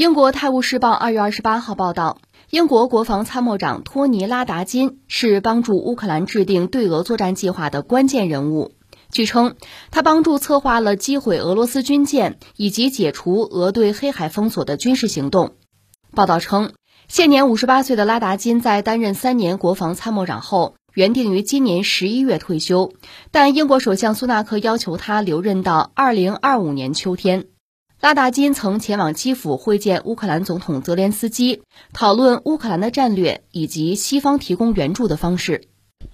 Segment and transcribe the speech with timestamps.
[0.00, 2.16] 英国《泰晤士报》二月二十八号报道，
[2.48, 8.72] 英国国防参谋长托尼·拉达金是帮助乌克兰制定对俄作战计划的关键人物。
[9.10, 9.56] 据称，
[9.90, 15.52] 他帮助策划了击毁俄罗斯军舰以及解除俄对黑海封锁的军事行动。
[16.14, 16.72] 报道称，
[17.06, 22.94] 现年五十八岁的拉达金在担任三年国防参谋长后，原定于今年十一月退休，
[23.30, 27.48] 但英国首相苏纳克要求他留任到二零二五年秋天。
[28.00, 31.60] 拉达金曾前往基辅会见乌克兰总统泽连斯基，
[31.92, 35.64] 讨论乌克兰的战略以及西方提供援助的方式。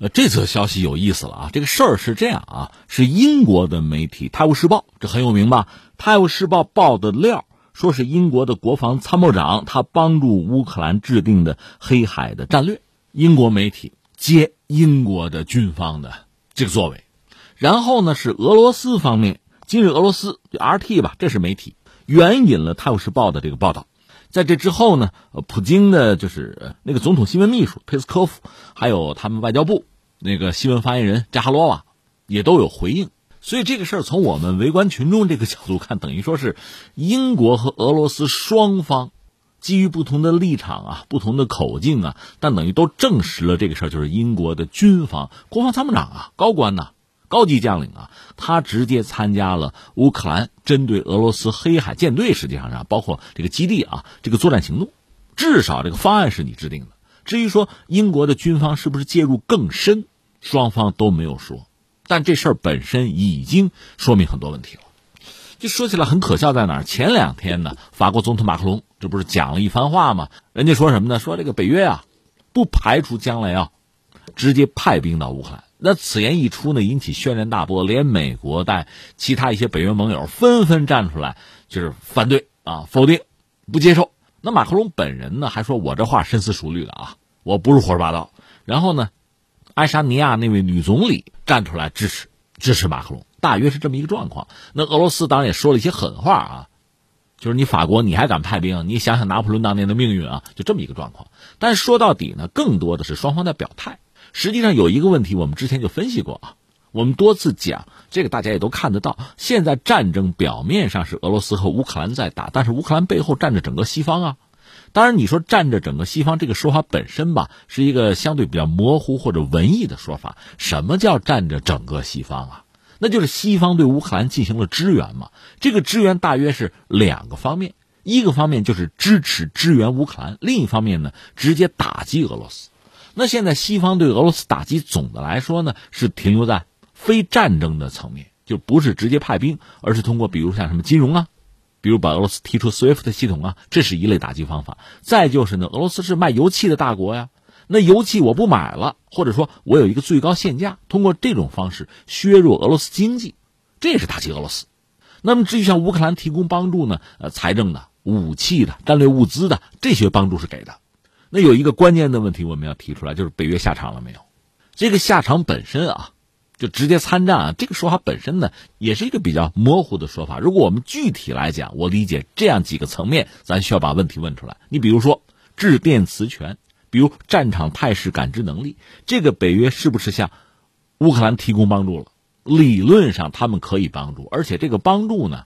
[0.00, 1.50] 呃，这则消息有意思了啊！
[1.52, 5.68] 这个事儿是这样啊，是英国的媒体《泰晤士报》，这很有名吧？
[5.96, 12.80] 《泰晤士报》报的料说是英国的国防参谋长他帮助乌克兰制定的黑海的战略。
[13.12, 16.12] 英国媒体接英国的军方的
[16.52, 17.04] 这个作为，
[17.54, 19.38] 然后呢是俄罗斯方面。
[19.66, 21.74] 今日俄罗斯就 RT 吧，这是媒体
[22.06, 23.88] 援引了《泰晤士报》的这个报道。
[24.30, 28.42] 在这之后呢，呃，普京的就是那个总统新闻秘书佩斯科夫，
[28.76, 29.84] 还有他们外交部
[30.20, 31.84] 那个新闻发言人扎哈罗娃，
[32.28, 33.10] 也都有回应。
[33.40, 36.54] 所以这个事儿从我们围观群众这个角度看，等于说是
[36.94, 39.10] 英国和俄罗斯双方
[39.60, 46.90] 基于不同的立场啊、不同的口径啊，但等于都证实了这个事儿，就是英国的军方国防参谋长啊、高官呐。
[47.28, 54.90] 高级将领啊，他直接参加了乌克兰针对俄罗斯黑海舰队，实际上啊包括这个基地啊，这个作战行动，
[55.36, 56.88] 至少这个方案是你制定的。
[57.24, 60.06] 至于说英国的军方是不是介入更深，
[60.40, 61.66] 双方都没有说。
[62.06, 64.82] 但这事儿本身已经说明很多问题了。
[65.58, 66.84] 就说起来很可笑，在哪儿？
[66.84, 70.28] 前两天呢，法国总统马克龙这不是讲了一番话吗？
[70.52, 71.18] 人家说什么呢？
[71.18, 72.04] 说这个北约啊，
[72.52, 73.72] 不排除将来要
[74.36, 75.64] 直接派兵到乌克兰。
[75.78, 81.36] 那此言一出呢，引起轩然大波，连美国带其他一些北约盟友纷纷站出来，
[81.68, 83.20] 就是反对啊，否定，
[83.70, 84.12] 不接受。
[84.40, 88.30] 那马克龙本人呢，还说我这话深思熟虑的啊，我不是胡说八道。
[88.64, 89.10] 然后呢，
[89.74, 94.48] 爱沙尼亚那位女总理站出来支持支持马克龙，大约是这么一个状况。
[94.72, 96.68] 那俄罗斯当然也说了一些狠话啊，
[97.38, 98.88] 就是你法国你还敢派兵？
[98.88, 101.28] 你想想拿破仑当年的命运啊，就这么一个状况。
[101.58, 103.98] 但是说到底呢，更多的是双方在表态。
[104.38, 106.56] 实际上有一个问题，我们之前就分析过啊，
[106.92, 109.16] 我们多次讲这个，大家也都看得到。
[109.38, 114.36] 现在战争表面上是俄罗斯和乌克兰在打，但是乌克兰背后站着整个西方啊。
[114.92, 120.36] 当然，你说站着整个西方这个说法本身吧，是一个相对比较模糊或者文艺的说法。
[120.58, 122.64] 什么叫站着整个西方啊？
[122.98, 125.30] 那就是西方对乌克兰进行了支援嘛。
[125.60, 132.68] 这个支援大约是两个方面，一个方面就是支持支援乌克兰，另一方面呢，直接打击俄罗斯。
[133.18, 141.26] 那现在西方对俄罗斯打击，总的来说呢，是停留在非战争的层面，就不是直接派兵，而是通过比如像什么金融啊，
[141.80, 144.76] 比如把俄罗斯踢出 SWIFT 系统啊，这是一类打击方法。
[145.00, 147.30] 再就是呢，俄罗斯是卖油气的大国呀，
[147.68, 153.34] 那油气我不买了，或者说我有一个最高限价，通过这种方式削弱俄罗斯经济，
[153.80, 154.66] 这也是打击俄罗斯。
[155.22, 160.80] 那么至于向乌克兰提供帮助呢，呃，财政的、武器的、战略物资的这些帮助是给的。
[161.36, 164.20] 那有一个关键的问题我们要提出来，就是北约下场了没有？
[164.74, 166.12] 这个下场本身啊，
[166.56, 170.38] 就直接参战啊，这个说法本身呢，也是一个比较模糊的说法。
[170.38, 174.56] 如果我们具体来讲，我理解这样几个层面，咱需要把问题问出来。
[174.70, 175.20] 你比如说
[175.58, 176.56] 制电磁权，
[176.88, 180.30] 比如战场态势感知能力，这个北约是不是向
[180.96, 182.06] 乌克兰提供帮助了？
[182.44, 185.44] 理论上他们可以帮助，而且这个帮助呢，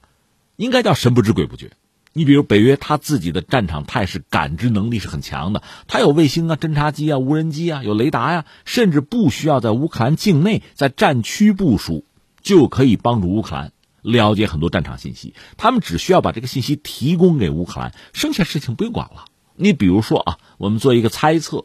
[0.54, 1.72] 应该叫神不知鬼不觉。
[2.12, 12.04] 你比如北约，他自己的战场态势感知能力是很强的，他有卫星啊、侦察机啊、无人机啊、有雷达呀，甚至不需要在乌克兰境内在战区部署，
[12.42, 13.72] 就可以帮助乌克兰
[14.02, 15.34] 了解很多战场信息。
[15.56, 19.26] 他们只需要把这个信息提供给乌克兰，剩下事情不用管了。
[19.54, 21.64] 你比如说啊，我们做一个猜测，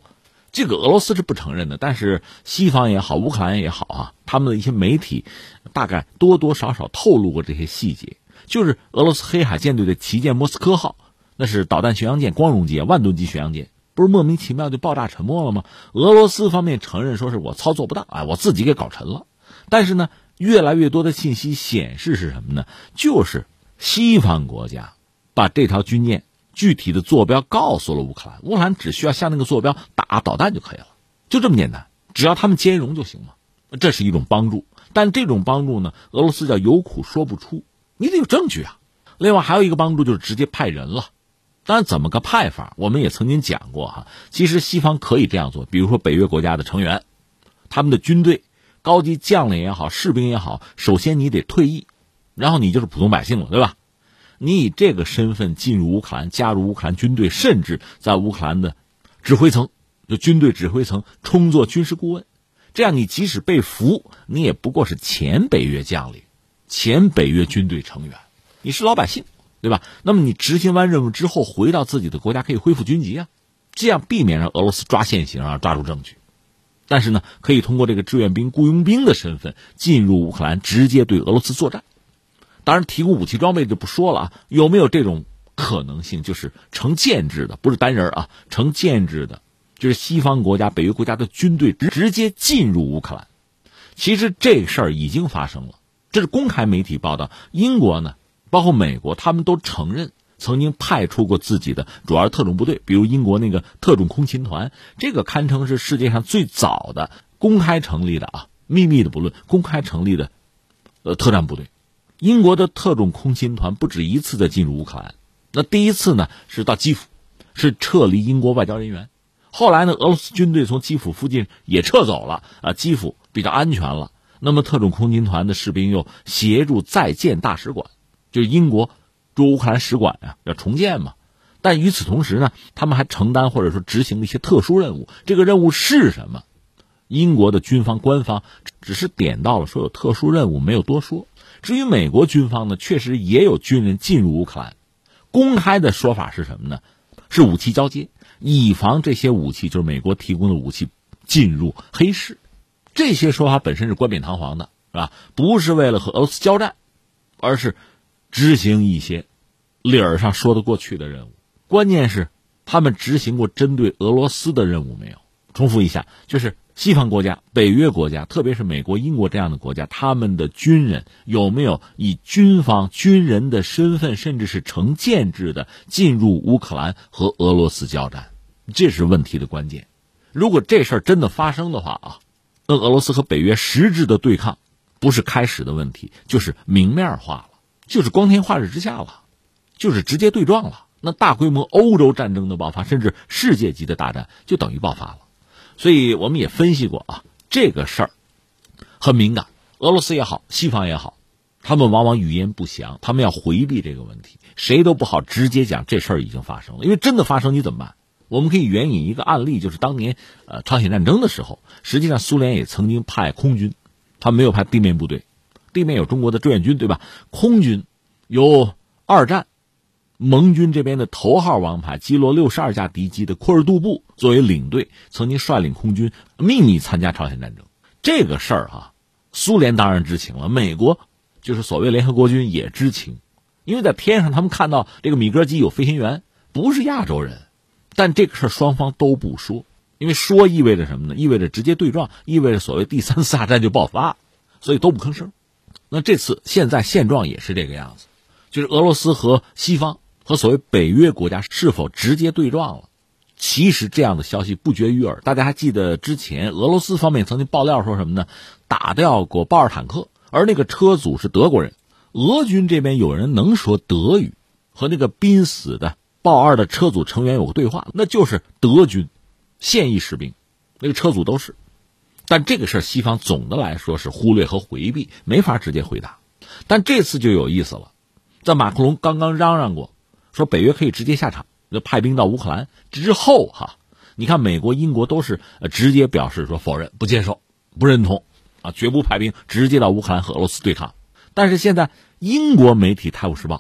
[0.52, 5.26] 这个俄罗斯是不承认的，但是西方也好，乌克兰也好啊，他们的一些媒体
[5.74, 8.18] 大概多多少少透露过这些细节。
[8.46, 10.98] 就是俄罗斯黑海舰队的旗舰莫斯科号，
[11.36, 15.64] 那是导弹巡洋舰、光荣级、万吨级巡洋舰，不是莫名其妙就爆炸沉没了吗？
[15.94, 19.26] 俄罗斯方面承认说是我操作不当，哎，我自己给搞沉了。
[19.70, 22.66] 但是呢，越来越多的信息显示是什么呢？
[22.96, 23.46] 就是
[23.78, 24.94] 西方国家
[25.34, 26.24] 把这条军舰
[26.54, 30.88] 具体的坐标告诉了乌克兰，乌克兰只需要向那个坐标打导弹就可以了，
[31.30, 33.36] 就这么简单，只要他们兼容就行了。
[33.80, 37.64] 这是一种帮助，但这种帮助呢，俄罗斯叫有苦说不出。
[37.98, 38.80] 你得有证据啊！
[39.18, 41.06] 另外还有一个帮助就是直接派人了，
[41.66, 44.08] 当然怎么个派法，我们也曾经讲过哈。
[44.30, 47.04] 其实西方可以这样做，比如说北约国家的成员，
[47.70, 48.44] 他们的军队
[48.82, 51.88] 高级将领也好，士兵也好，首先你得退役，
[52.36, 53.76] 然后你就是普通百姓了，对吧？
[54.38, 58.76] 你以这个身份进入乌克兰，加入乌克兰军队，甚至在乌克兰的
[59.24, 59.70] 指挥层，
[60.10, 62.26] 就军队指挥层充作军事顾问，
[62.74, 66.24] 这样你即使被俘，你也不过是前北约将领，
[66.68, 68.18] 前北约军队成员，
[68.62, 69.24] 你是老百姓，
[69.62, 69.82] 对吧？
[70.04, 73.28] 那么你执行完任务之后，回到自己的国家可以恢复军籍啊，
[73.74, 76.18] 这样避免让俄罗斯抓现行啊，抓住证据。
[76.88, 81.84] 但是呢，可以通过这个志愿兵、雇佣兵的身份进入乌克兰，直接对俄罗斯作战。
[82.64, 84.34] 当然，提供武器装备就不说了啊。
[84.50, 85.26] 有没有这种
[85.56, 86.22] 可能性？
[86.22, 89.42] 就是成建制的，不是单人啊，成建制的，
[89.78, 93.28] 就是西方国家、北约国家的军队直接进入乌克兰。
[93.96, 95.80] 其实这事儿已经发生了，
[96.16, 97.30] 这是公开媒体报道。
[97.52, 98.16] 英国呢，
[98.50, 110.32] 包括美国，他们都承认曾经派出过自己的主要特种部队，比如英国那个特种空勤团，这个堪称是世界上最早的公开成立的啊，秘密的不论，公开成立的
[111.04, 111.66] 呃特战部队。
[112.18, 115.16] 英国的特种空勤团不止一次的进入乌克兰，
[115.52, 117.10] 那第一次呢是到基辅，
[117.54, 119.10] 是撤离英国外交人员。
[119.52, 124.12] 后来呢，俄罗斯军队从基辅附近也撤走了啊，基辅比较安全了。
[124.46, 127.90] 那么特种空勤团的士兵又协助再建大使馆，
[128.32, 128.92] 就是英国
[129.34, 131.16] 驻乌克兰使馆啊，要重建嘛。
[131.64, 135.08] 但与此同时呢，他们还承担或者说执行了一些特殊任务。
[135.26, 136.44] 这个任务是什么？
[137.08, 138.44] 英国的军方官方
[138.82, 141.26] 只是点到了说有特殊任务，没有多说。
[141.64, 144.76] 至于美国军方呢，确实也有军人进入乌克兰，
[145.32, 146.82] 公开的说法是什么呢？
[147.32, 150.90] 是武器交接，以防这些武器就是美国提供的武器
[151.26, 152.38] 进入黑市。
[152.96, 155.12] 这些说法本身是冠冕堂皇的，是吧？
[155.36, 156.74] 不是为了和俄罗斯交战，
[157.40, 157.76] 而是
[158.32, 159.28] 执行一些
[159.84, 161.34] 理儿上说得过去的任务。
[161.68, 162.30] 关键是
[162.66, 165.18] 他们执行过针对俄罗斯的任务没有？
[165.54, 166.58] 重复一下，就是。
[166.78, 178.28] 西方国家、北约国家，特别是美国、英国这样的国家，他们的军人有没有以军方军人的身份，甚至是成建制的进入乌克兰和俄罗斯交战？
[178.74, 179.88] 这是问题的关键。
[180.34, 182.20] 如果这事儿真的发生的话啊，
[182.68, 184.58] 那俄罗斯和北约实质的对抗，
[185.00, 187.50] 不是开始的问题，就是明面化了，
[187.86, 189.22] 就是光天化日之下了，
[189.78, 190.86] 就是直接对撞了。
[191.02, 195.18] 那大规模欧洲战争的爆发，甚至世界级的大战，就等于爆发了。
[195.78, 198.10] 所以我们也分析过啊，这个事儿
[199.00, 199.46] 很敏感，
[199.78, 201.18] 俄罗斯也好，西方也好，
[201.62, 207.96] 他们往往语言不详，他们要回避这个问题，谁都不好直接讲这事儿已经发生了，因为真的发生你怎么办？
[208.28, 213.74] 我们可以援引一个案例，就是当年呃朝鲜战争的时候，实际上苏联也曾经派空军，
[214.20, 215.24] 他没有派地面部队，
[215.74, 217.02] 地面有中国的志愿军对吧？
[217.30, 217.84] 空军
[218.28, 218.74] 有
[219.06, 219.48] 二战。
[220.18, 227.66] 盟军这边的头号王牌，击落六十二架敌机的库尔杜布作为领队，曾经率领空军秘密参加朝鲜战争。
[228.02, 228.94] 这个事儿哈，
[229.34, 231.02] 苏联当然知情了，美国
[231.42, 233.18] 就是所谓联合国军也知情，
[233.66, 236.24] 因为在天上他们看到这个米格机有飞行员，
[236.54, 237.42] 不是亚洲人，
[237.96, 239.66] 但这个事儿双方都不说，
[239.98, 241.16] 因为说意味着什么呢？
[241.16, 244.18] 意味着直接对撞，意味着所谓第三次 大战就爆发，
[244.62, 245.32] 所以都不吭声。
[245.90, 248.08] 那这次现在现状也是这个样子，
[248.52, 250.00] 就是俄罗斯和西方。
[250.28, 252.90] 和所谓北约国家是否直接对撞了？
[253.38, 255.22] 其实这样的消息不绝于耳。
[255.24, 258.26] 大家还记得之前俄罗斯方面曾经爆料说什么呢？
[258.68, 261.76] 打掉过豹二坦克，而那个车组是德国人。
[262.14, 264.34] 俄军这边有人能说德语，
[264.72, 269.10] 和那个濒死的豹二的车组成员有个对话，那就是德军
[269.60, 270.34] 现役士兵，
[270.80, 271.54] 那个车组都是。
[272.28, 276.18] 但这个事儿西方总的来说是忽略和回避，没法直接回答。
[276.66, 277.92] 但这次就有意思了，
[278.42, 279.92] 在马克龙刚刚嚷嚷过。
[280.34, 283.76] 说北约可以直接下场，就派兵到乌克兰之后哈，
[284.16, 285.40] 你看美国、英国都是
[285.70, 287.40] 直接表示说否认、不接受、
[287.80, 288.24] 不认同，
[288.64, 290.96] 啊，绝不派兵直接到乌克兰和俄罗斯对抗。
[291.36, 293.58] 但是现在英国媒体《泰晤士报》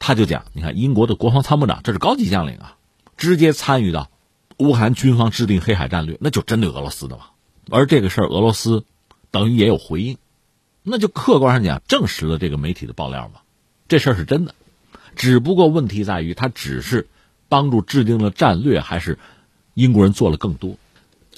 [0.00, 2.76] 他就讲，你看英国的国防参谋长这是高级将领啊，
[3.16, 4.10] 直接参与到
[4.56, 7.26] 乌克兰军方制定黑海战略，那就针对俄罗斯的嘛。
[7.70, 8.84] 而这个事儿俄罗斯
[9.30, 10.16] 等于也有回应，
[10.82, 13.42] 那就客观上讲证实了这个媒体的爆料嘛，
[13.86, 14.56] 这事儿是真的。
[15.14, 17.06] 只不过问题在于，他只是
[17.48, 19.18] 帮助制定了战略，还是
[19.74, 20.76] 英国人做了更多？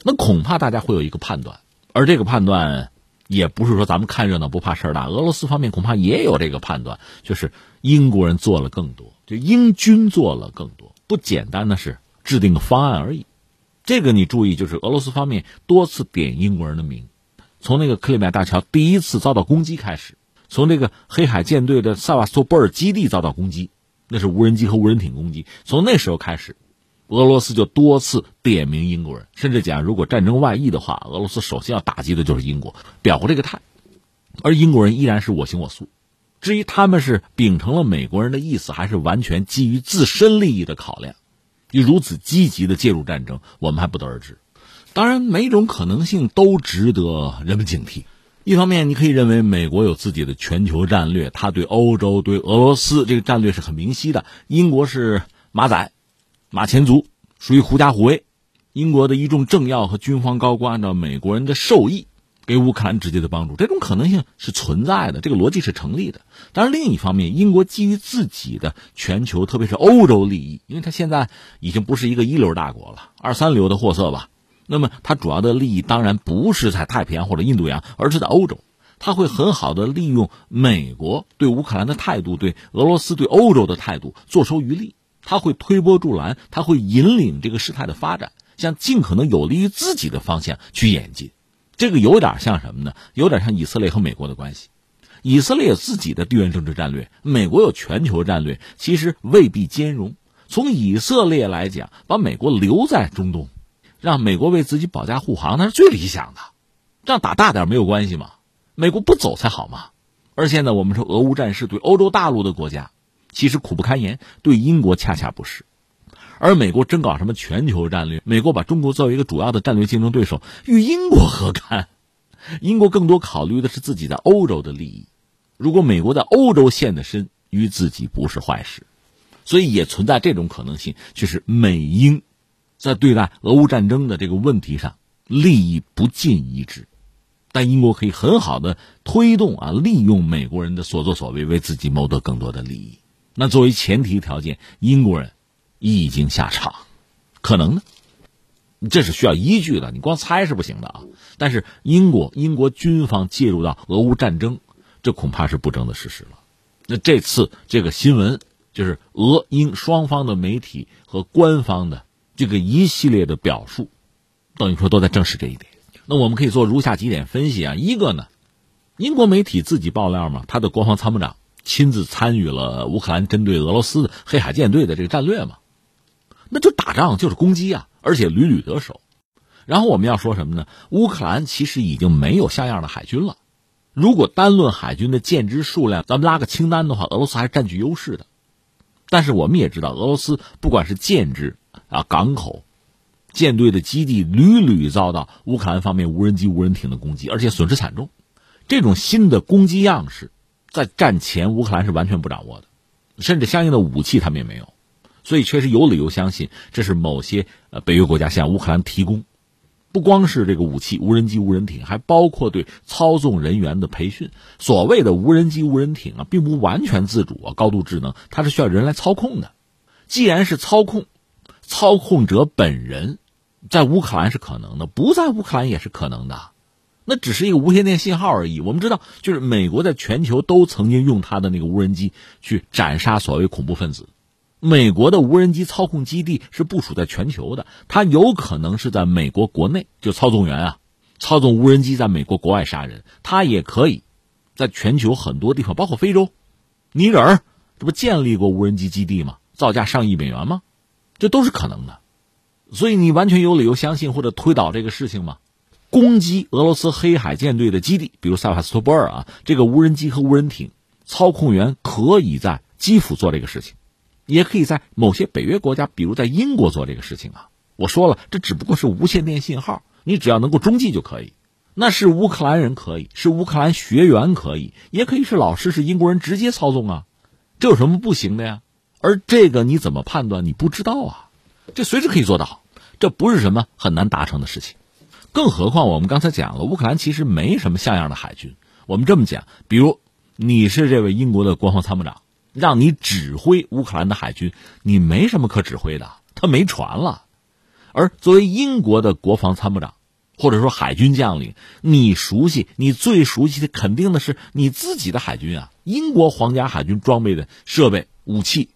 [0.04, 1.60] 那恐怕大家会有一个判断，
[1.92, 2.90] 而这个判断
[3.26, 5.06] 也不是说咱们看热闹不怕事儿大。
[5.06, 7.52] 俄罗斯方面恐怕也有这个判断，就是
[7.82, 13.26] 英国人做了更多，就英军做了更多，不简单的是制定个方案而已。
[13.84, 17.08] 这个你注意，就是俄罗斯方面多次点英国人的名，
[17.60, 20.16] 从那个克里米亚大桥第一次遭到攻击开始。
[20.48, 23.70] 从这个黑海舰队的萨瓦斯托波尔基地遭到攻击，
[24.08, 25.46] 那是无人机和无人艇攻击。
[25.64, 26.56] 从那时候开始，
[27.08, 33.60] 俄罗斯就多次点名英国人，甚至讲如果战争外溢的话，俄罗斯首先要打击的就是英国，表过这个态。
[34.42, 35.88] 而英国人依然是我行我素，
[36.42, 41.14] 至于他们是秉承了美国人的意思，还是完全基于自身利益的考量，
[41.70, 44.38] 就如此积极的介入战争，我们还不得而知。
[44.92, 48.02] 当然，每种可能性都值得人们警惕。
[48.44, 54.24] 一方面，你可以认为美国有自己的全球战略，他对欧洲、对俄罗斯这个战略是很明晰的。
[54.48, 55.22] 英国是
[55.52, 55.92] 马仔、
[56.50, 57.06] 马前卒，
[57.38, 58.24] 属于狐假虎威。
[58.72, 62.08] 英国的一众政要和军方高官按照美国人的授意。
[62.46, 66.22] 给乌克兰直接的帮助，这种可能性是存在的，这个逻辑是成立的。
[66.52, 71.30] 当然，另一方面，英国基于自己的全球，特别是欧洲利益，因为它现在
[71.60, 74.28] 已经不是一个一流大国了，二三流的货色吧。
[74.66, 78.58] 那么，它主要的利益当然不是在太平洋或者印度洋，而是在欧洲。
[78.98, 84.94] 它会很好的利用美国对乌克兰的态度，对俄罗斯、对欧洲的态度，坐收渔利。
[85.24, 91.30] 它会推波助澜，它会引领这个事态的发展，向尽可能有利于自己的方向去演进。
[91.76, 92.94] 这个有点像什么呢？
[93.14, 94.68] 有点像以色列和美国的关系。
[95.22, 100.16] 以色列有自己的地缘政治战略，美国有全球战略，其实未必兼容。
[100.48, 103.48] 从以色列来讲，把美国留在中东，
[104.00, 106.40] 让美国为自己保驾护航，那是最理想的。
[107.04, 108.32] 这样打大点没有关系嘛？
[108.74, 109.86] 美国不走才好嘛。
[110.34, 112.90] 而现在我们说俄乌战事对欧洲大陆的国家，
[113.30, 115.64] 其实苦不堪言，对英国恰恰不是。
[116.42, 118.20] 而美国真搞什么全球战略？
[118.24, 121.88] 美国把中国作为一个主要的战略竞争对手，与英国何干？
[122.60, 125.06] 英国更多考虑的是自己在欧洲的利益。
[125.56, 128.84] 如果美国在欧洲陷得深，与自己不是坏事。
[129.44, 132.22] 所以也存在这种可能性，就是美英
[132.76, 134.96] 在对待俄乌战争的这个问题上
[135.28, 136.88] 利益不尽一致。
[137.52, 142.98] 但英国可以很好的推动啊，利用美国人的所作所为，为自己谋得更多的利益。
[143.36, 145.30] 那作为前提条件，英国人。
[145.82, 146.74] 已经下场，
[147.40, 147.82] 可能呢？
[148.90, 151.02] 这是需要依据的，你光猜是不行的啊。
[151.38, 154.58] 但是英国英国军方介入到俄乌战争，
[155.02, 156.38] 这恐怕是不争的事实了。
[156.86, 158.40] 那这次这个新闻，
[158.72, 163.88] 就是俄英双方的媒体和官方的这个一系列的表述，
[164.56, 165.66] 等于说都在证实这一点。
[166.06, 168.26] 那我们可以做如下几点分析啊：一个呢，
[168.96, 175.58] 英国媒体自己爆料嘛，他的国防参谋长亲自参与了乌克兰针对俄罗斯的黑海舰队的这个战略嘛。
[176.54, 179.00] 那就打仗就是攻击啊，而且屡屡得手。
[179.64, 180.66] 然后我们要说什么呢？
[180.90, 183.38] 乌克兰其实已经没有像样的海军了。
[183.94, 188.26] 如果单论海军的舰只数量，咱们拉个清单的话，俄罗斯还是占据优势的。
[189.08, 191.56] 但是我们也知道，俄罗斯不管是舰只
[191.88, 192.64] 啊、港口、
[193.32, 198.10] 舰队的基地，屡屡遭到乌克兰方面无人机、无人艇的攻击，而且损失惨重。
[198.68, 200.30] 这种新的攻击样式，
[200.70, 202.66] 在战前乌克兰是完全不掌握的，
[203.20, 204.71] 甚至相应的武器他们也没有。
[205.24, 209.24] 所以，确实有理由相信，这是某些呃北约国家向乌克兰提供，
[209.92, 214.30] 不光是这个武器、无人机、无人艇，还包括对操纵人员的培训。
[214.58, 219.52] 所谓的无人机、无人艇啊，并不完全自主啊，高度智能，它是需要人来操控的。
[220.06, 221.06] 既然是操控，
[221.60, 223.18] 操控者本人
[223.70, 226.50] 在乌克兰是可能的，不在乌克兰也是可能的。
[227.04, 228.60] 那只是一个无线电信号而已。
[228.60, 234.08] 我们知道，就是美国在全球都曾经用它的那个无人机去斩杀所谓恐怖分子。
[234.64, 240.76] 美国的无人机操控基地是部署在全球的，它有可能是在美国国内，就操纵员啊，
[241.18, 243.02] 操纵无人机在美国国外杀人。
[243.24, 244.04] 它也可以
[244.54, 246.28] 在全球很多地方，包括非洲，
[246.92, 247.40] 尼日尔，
[247.80, 249.38] 这不建立过无人机基地吗？
[249.52, 250.62] 造价上亿美元吗？
[251.18, 251.98] 这都是可能的。
[252.70, 255.38] 所以你完全有理由相信或者推导这个事情吗？
[255.90, 260.70] 攻击俄罗斯黑海舰队的基地，比如塞瓦斯托波尔啊，这个无人机和无人艇
[261.04, 263.74] 操控员可以在基辅做这个事情。
[264.32, 267.48] 也可以在某些北约国家，比如在英国做这个事情啊。
[267.76, 271.34] 我说了，这只不过是无线电信号，你只要能够中继就可以。
[271.74, 277.04] 那是乌克兰人可以，是乌克兰学员可以，也可以是老师，是英国人直接操纵啊。
[277.60, 278.60] 这有什么不行的呀？
[279.00, 280.44] 而这个你怎么判断？
[280.46, 281.28] 你不知道啊。
[281.74, 282.62] 这随时可以做到，
[283.00, 284.76] 这不是什么很难达成的事情。
[285.32, 288.54] 更何况我们刚才讲了，乌克兰其实没什么像样的海军。
[288.86, 290.00] 我们这么讲，比如
[290.36, 292.21] 你是这位英国的国防参谋长。
[292.52, 297.24] 让你指挥乌克兰的海军，你没什么可指挥的，他没船了。
[297.92, 299.94] 而作为英国的国防参谋长，
[300.38, 305.70] 或者说海军将领，你熟悉，你最熟悉的肯定的是你自己的海军啊。
[305.84, 308.70] 英国皇家海军装备的设备、武器，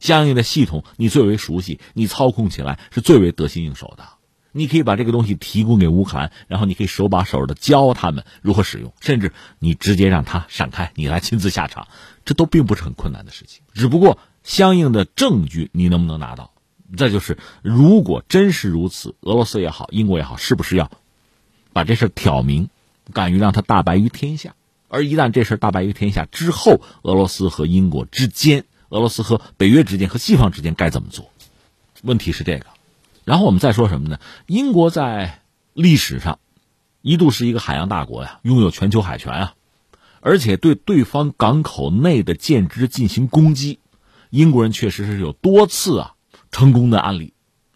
[0.00, 4.15] 相应的系统，你最为熟悉，你操控起来是最为得心应手的。
[4.56, 11.88] 你可以把这个东西提供给乌克兰，然后你可以手把手的教他们如何使用，甚至你直接让他闪开，你来亲自下场，
[12.24, 13.62] 这都并不是很困难的事情。
[13.74, 16.52] 只不过相应的证据你能不能拿到？
[16.96, 20.90] 再就是，如果真是如此，俄罗斯也好，英国也好，是不是要
[21.72, 22.70] 把这事挑明，
[23.12, 24.54] 敢于让他大白于天下？
[24.88, 31.28] 而一旦这事大白于天下之后，俄罗斯和英国之间，俄罗斯和北约之间，和西方之间该怎么做？
[32.02, 32.66] 问题是这个。
[33.26, 34.20] 然后我们再说什么呢？
[34.46, 35.42] 英国在
[35.74, 36.38] 历史上
[37.02, 39.54] 一度是一个海洋大国呀，拥有全球海权啊，
[40.20, 43.80] 而且对对方港口内的舰只进行攻击，
[44.30, 46.14] 英国人确实是有多次啊
[46.52, 47.34] 成功的案例，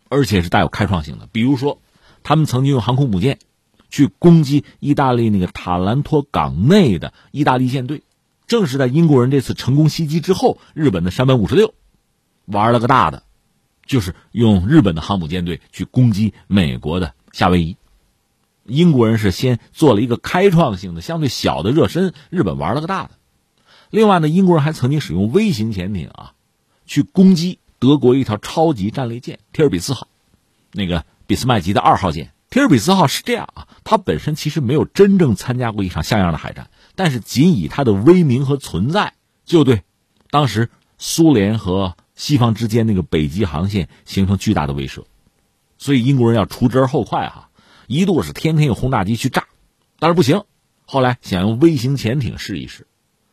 [0.09, 1.29] 而且是带有开创性的。
[1.33, 1.83] 比如说，
[2.23, 3.41] 他们曾经用航空母舰
[3.91, 8.05] 去攻击意大利那个塔兰托港内的意大利舰队，
[8.47, 11.75] 正是在英国人这次成功袭击之后，日本的山本五十六
[12.47, 13.25] 玩了个大的。
[13.91, 17.77] 就是用日本的航母舰队去攻击美国的夏威夷，
[18.63, 23.11] 英国人是先做了一个开创性的、相对小的热身，日本玩了个大的。
[23.91, 26.35] 另外呢，英国人还曾经使用微型潜艇啊，
[26.87, 30.07] 去攻击德国一条超级战列舰“提尔比斯号”，
[30.71, 39.83] 那个俾斯麦级的二号舰“提尔比斯号”是这样啊，它本身其实没有真正参加过一场像样的海战，但是仅以它的威名和存在，就对
[40.31, 41.97] 当时苏联和。
[42.21, 45.05] 西方之间那个北极航线形成巨大的威慑，
[45.79, 47.49] 所以英国人要除之而后快哈，
[47.87, 49.47] 一度是天天用轰炸机去炸，
[49.99, 50.45] 但是不行，
[50.85, 52.87] 后来想用微型潜艇试一试，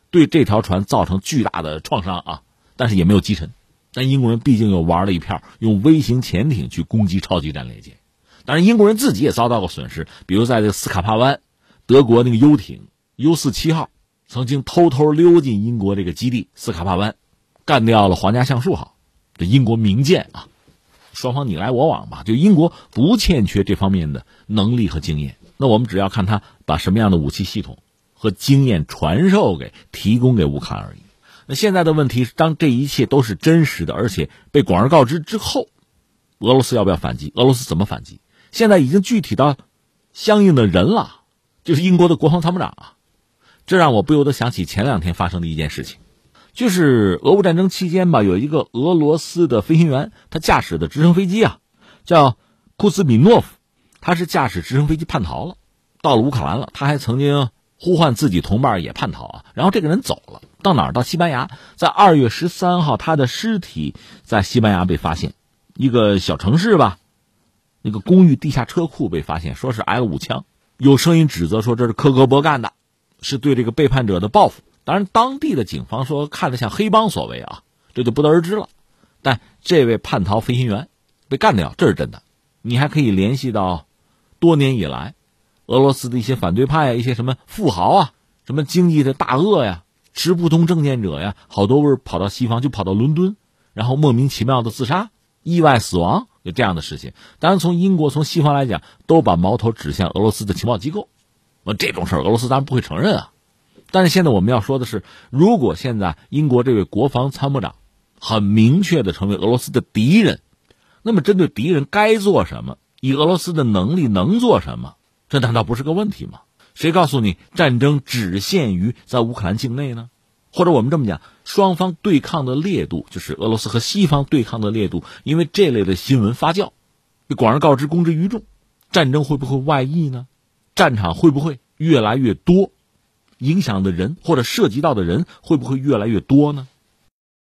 [0.10, 2.42] 对这条船造成巨大的创伤啊，
[2.78, 3.52] 但是也没有击沉。
[3.92, 7.98] 但英国人毕竟又玩了一票，用微型潜艇去攻击超级战列舰，
[8.46, 11.42] 当然英国人自己也遭到过损失，比如在这个斯卡帕湾，
[11.86, 13.90] 德国那个游艇 U 四七号
[14.28, 17.16] 曾经偷偷溜进英国这个基地斯卡帕湾。
[17.68, 18.96] 干掉了皇家橡树号，
[19.36, 20.48] 这英国名舰啊，
[21.12, 22.24] 双方你来我往吧。
[22.26, 27.80] 就英国不欠缺这方面的能力和经验，那我们只要看他把什么样的武器系统
[28.14, 31.00] 和经验传授给、提供给乌克兰而已。
[31.46, 35.68] 那现在的问题是，当这一切都是真实的，而且被广而告之之后，
[36.40, 37.34] 俄罗斯要不要反击？
[37.36, 38.22] 俄罗斯怎么反击？
[38.54, 39.58] 现在已经具体到
[40.14, 41.18] 相应的人了，
[41.66, 42.94] 就是英国的国防参谋长啊。
[43.66, 46.00] 这让我不由得想起前两天发生的一件事情。
[46.58, 51.60] 就是俄乌战争期间吧，有一个俄罗斯的飞行员，他驾驶的直升飞机啊，
[52.04, 52.36] 叫
[52.78, 53.58] 库兹米诺夫，
[54.02, 55.58] 他是驾驶直升飞机叛逃了，
[56.02, 56.70] 到了乌克兰了。
[56.74, 59.46] 他还曾经呼唤自己同伴也叛逃啊。
[59.54, 60.94] 然后这个人走了，到哪儿？
[60.94, 61.48] 到西班牙。
[61.76, 65.36] 在二月十三号，他的尸体在西班牙被发现，
[65.76, 66.98] 一个小城市吧，
[67.84, 70.44] 那个公寓地下车库被发现，说是挨了五枪。
[70.80, 72.74] 有声音指责说这是科格勃干的，
[73.22, 74.64] 是对这个背叛者的报复。
[74.88, 78.70] 当然，当地的警方说看着像黑帮所为啊，这就不得而知了。
[79.22, 80.88] 但这位叛逃飞行员
[81.28, 82.24] 被干掉，这是真的。
[82.62, 83.86] 你还可以联系到
[84.40, 85.14] 多年以来
[85.66, 88.14] 俄罗斯的一些反对派啊，一些什么富豪啊，
[88.46, 93.36] 什么经济的大鳄呀，持不同政见者呀，好多不是跑到西方，就跑到伦敦，
[93.74, 95.12] 然后莫名其妙的自杀、
[95.44, 97.12] 意外死亡，有这样的事情。
[97.40, 101.10] 当然，从英国、从西方来讲，都把矛头指向俄罗斯的情报机构。
[101.78, 103.32] 这种事，俄罗斯当然不会承认啊。
[103.92, 107.76] 但是现在我们要说的是，如果现在英国这位国防参谋长
[108.20, 110.42] 很明确的成为俄罗斯的敌人，
[111.04, 114.96] 那么针对敌人该做什么，以俄罗斯的能力能做什么，
[115.30, 116.42] 这难道不是个问题吗？
[116.74, 120.10] 谁告诉你战争只限于在乌克兰境内呢？
[120.52, 126.72] 或者我们这么讲，双方对抗的烈度，就是俄罗斯和西方对抗的烈度，因为这类的新闻发酵，
[127.28, 128.44] 被广而告之，公之于众，
[128.92, 130.28] 战争会不会外溢呢？
[130.76, 132.72] 战场会不会越来越多？
[133.40, 136.68] 影响的人或者涉及到的人会不会越来越多呢？